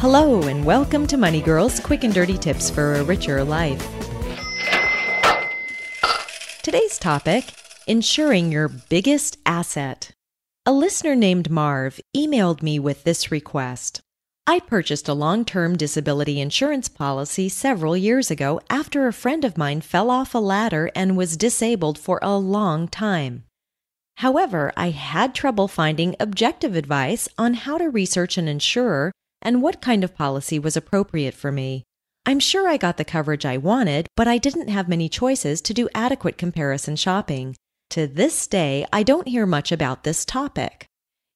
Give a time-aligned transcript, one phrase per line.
[0.00, 3.84] Hello, and welcome to Money Girls Quick and Dirty Tips for a Richer Life.
[6.62, 7.46] Today's topic
[7.88, 10.12] Insuring Your Biggest Asset.
[10.64, 14.00] A listener named Marv emailed me with this request.
[14.46, 19.58] I purchased a long term disability insurance policy several years ago after a friend of
[19.58, 23.42] mine fell off a ladder and was disabled for a long time.
[24.18, 29.10] However, I had trouble finding objective advice on how to research an insurer
[29.42, 31.84] and what kind of policy was appropriate for me.
[32.26, 35.72] I'm sure I got the coverage I wanted, but I didn't have many choices to
[35.72, 37.56] do adequate comparison shopping.
[37.90, 40.84] To this day, I don't hear much about this topic.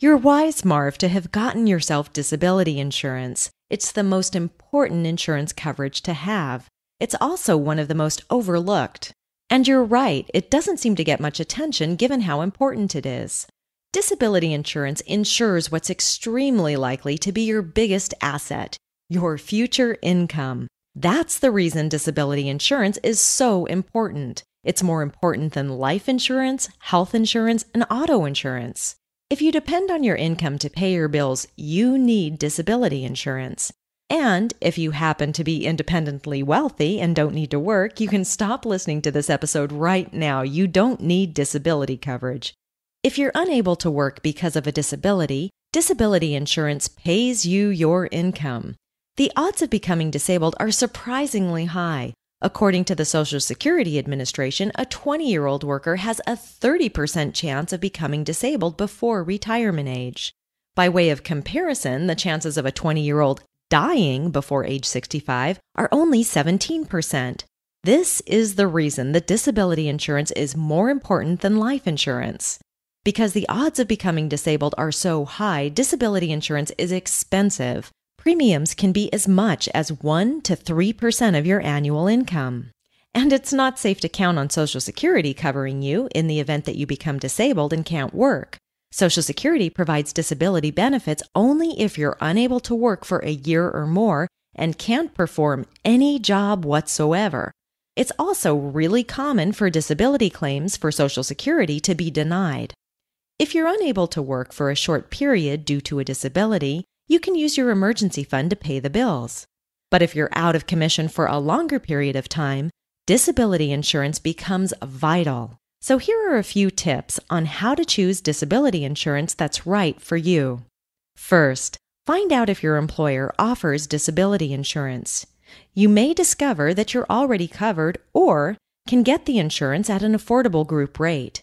[0.00, 3.50] You're wise, Marv, to have gotten yourself disability insurance.
[3.68, 6.68] It's the most important insurance coverage to have.
[7.00, 9.12] It's also one of the most overlooked.
[9.50, 13.46] And you're right, it doesn't seem to get much attention given how important it is.
[13.92, 18.76] Disability insurance insures what's extremely likely to be your biggest asset
[19.08, 20.68] your future income.
[20.94, 24.42] That's the reason disability insurance is so important.
[24.64, 28.96] It's more important than life insurance, health insurance, and auto insurance.
[29.30, 33.72] If you depend on your income to pay your bills, you need disability insurance.
[34.10, 38.24] And if you happen to be independently wealthy and don't need to work, you can
[38.24, 40.42] stop listening to this episode right now.
[40.42, 42.54] You don't need disability coverage.
[43.04, 48.74] If you're unable to work because of a disability, disability insurance pays you your income.
[49.16, 52.14] The odds of becoming disabled are surprisingly high.
[52.42, 57.72] According to the Social Security Administration, a 20 year old worker has a 30% chance
[57.72, 60.32] of becoming disabled before retirement age.
[60.74, 65.60] By way of comparison, the chances of a 20 year old dying before age 65
[65.76, 67.44] are only 17%.
[67.84, 72.58] This is the reason that disability insurance is more important than life insurance.
[73.08, 77.90] Because the odds of becoming disabled are so high, disability insurance is expensive.
[78.18, 82.70] Premiums can be as much as 1 to 3% of your annual income.
[83.14, 86.76] And it's not safe to count on Social Security covering you in the event that
[86.76, 88.58] you become disabled and can't work.
[88.92, 93.86] Social Security provides disability benefits only if you're unable to work for a year or
[93.86, 97.52] more and can't perform any job whatsoever.
[97.96, 102.74] It's also really common for disability claims for Social Security to be denied.
[103.38, 107.36] If you're unable to work for a short period due to a disability, you can
[107.36, 109.46] use your emergency fund to pay the bills.
[109.92, 112.70] But if you're out of commission for a longer period of time,
[113.06, 115.56] disability insurance becomes vital.
[115.80, 120.16] So here are a few tips on how to choose disability insurance that's right for
[120.16, 120.64] you.
[121.16, 121.76] First,
[122.06, 125.24] find out if your employer offers disability insurance.
[125.74, 128.56] You may discover that you're already covered or
[128.88, 131.42] can get the insurance at an affordable group rate.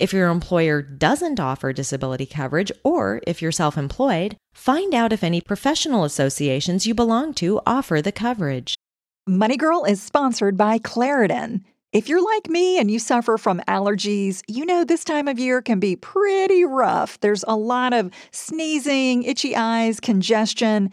[0.00, 5.22] If your employer doesn't offer disability coverage, or if you're self employed, find out if
[5.22, 8.74] any professional associations you belong to offer the coverage.
[9.28, 11.64] Money Girl is sponsored by Claritin.
[11.92, 15.60] If you're like me and you suffer from allergies, you know this time of year
[15.60, 17.20] can be pretty rough.
[17.20, 20.92] There's a lot of sneezing, itchy eyes, congestion,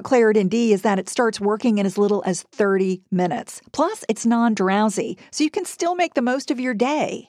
[0.00, 3.60] Claritin D is that it starts working in as little as 30 minutes.
[3.72, 7.28] Plus, it's non drowsy, so you can still make the most of your day.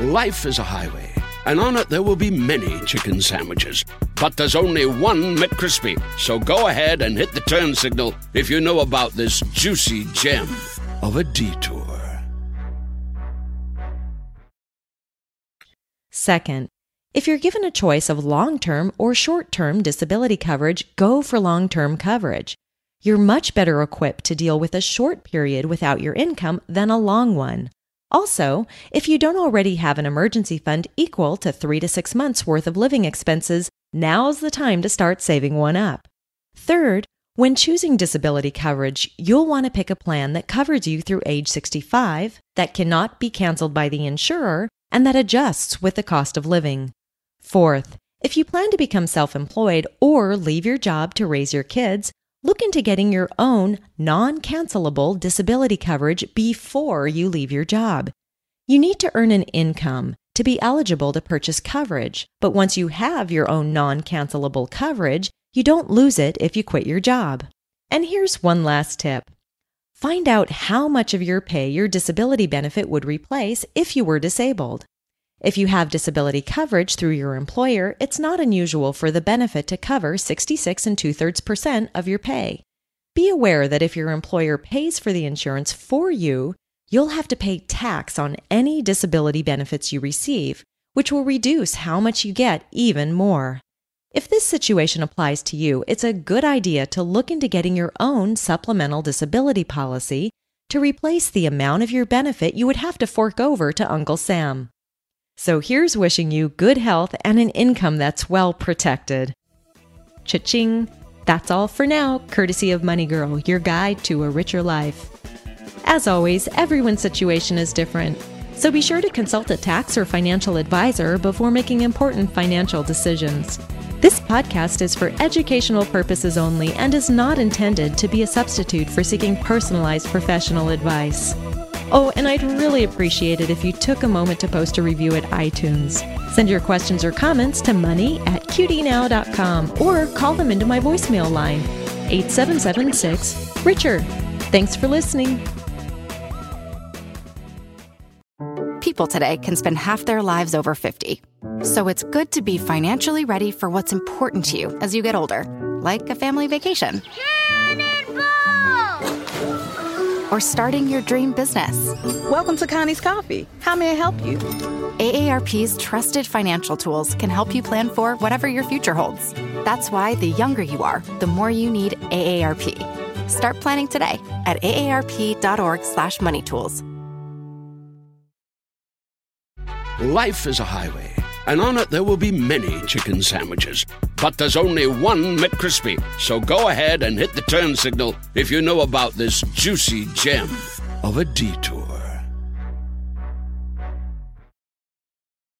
[0.00, 1.12] Life is a highway,
[1.46, 3.84] and on it there will be many chicken sandwiches.
[4.20, 6.02] But there's only one McCrispy.
[6.18, 10.48] So go ahead and hit the turn signal if you know about this juicy gem
[11.00, 11.84] of a detour.
[16.10, 16.68] Second,
[17.12, 21.38] if you're given a choice of long term or short term disability coverage, go for
[21.38, 22.56] long term coverage.
[23.00, 26.98] You're much better equipped to deal with a short period without your income than a
[26.98, 27.70] long one.
[28.14, 32.46] Also, if you don't already have an emergency fund equal to three to six months
[32.46, 36.06] worth of living expenses, now's the time to start saving one up.
[36.54, 41.22] Third, when choosing disability coverage, you'll want to pick a plan that covers you through
[41.26, 46.36] age 65, that cannot be canceled by the insurer, and that adjusts with the cost
[46.36, 46.92] of living.
[47.40, 51.64] Fourth, if you plan to become self employed or leave your job to raise your
[51.64, 52.12] kids,
[52.44, 58.10] look into getting your own non cancelable disability coverage before you leave your job.
[58.68, 62.88] You need to earn an income to be eligible to purchase coverage, but once you
[62.88, 67.44] have your own non cancelable coverage, you don't lose it if you quit your job.
[67.90, 69.24] And here's one last tip
[69.94, 74.18] find out how much of your pay your disability benefit would replace if you were
[74.18, 74.84] disabled.
[75.44, 79.76] If you have disability coverage through your employer, it's not unusual for the benefit to
[79.76, 82.62] cover 66 and two thirds percent of your pay.
[83.14, 86.54] Be aware that if your employer pays for the insurance for you,
[86.88, 90.64] you'll have to pay tax on any disability benefits you receive,
[90.94, 93.60] which will reduce how much you get even more.
[94.12, 97.92] If this situation applies to you, it's a good idea to look into getting your
[98.00, 100.30] own supplemental disability policy
[100.70, 104.16] to replace the amount of your benefit you would have to fork over to Uncle
[104.16, 104.70] Sam.
[105.36, 109.34] So here's wishing you good health and an income that's well protected.
[110.24, 110.88] Cha-ching!
[111.26, 115.10] That's all for now, courtesy of Money Girl, your guide to a richer life.
[115.86, 118.16] As always, everyone's situation is different,
[118.54, 123.58] so be sure to consult a tax or financial advisor before making important financial decisions.
[124.00, 128.88] This podcast is for educational purposes only and is not intended to be a substitute
[128.88, 131.34] for seeking personalized professional advice.
[131.92, 135.14] Oh, and I'd really appreciate it if you took a moment to post a review
[135.14, 136.02] at iTunes.
[136.30, 141.30] Send your questions or comments to money at qdnow.com or call them into my voicemail
[141.30, 141.60] line,
[142.10, 144.02] 8776 Richard.
[144.50, 145.40] Thanks for listening.
[148.80, 151.20] People today can spend half their lives over 50.
[151.62, 155.14] So it's good to be financially ready for what's important to you as you get
[155.14, 155.44] older,
[155.82, 157.02] like a family vacation.
[160.34, 161.94] Or starting your dream business.
[162.28, 163.46] Welcome to Connie's Coffee.
[163.60, 164.36] How may I help you?
[164.98, 169.32] AARP's trusted financial tools can help you plan for whatever your future holds.
[169.64, 173.30] That's why the younger you are, the more you need AARP.
[173.30, 176.82] Start planning today at aarp.org/moneytools.
[180.00, 181.14] Life is a highway,
[181.46, 183.86] and on it there will be many chicken sandwiches.
[184.24, 186.02] But there's only one McCrispy.
[186.18, 190.48] So go ahead and hit the turn signal if you know about this juicy gem
[191.02, 191.73] of a detour.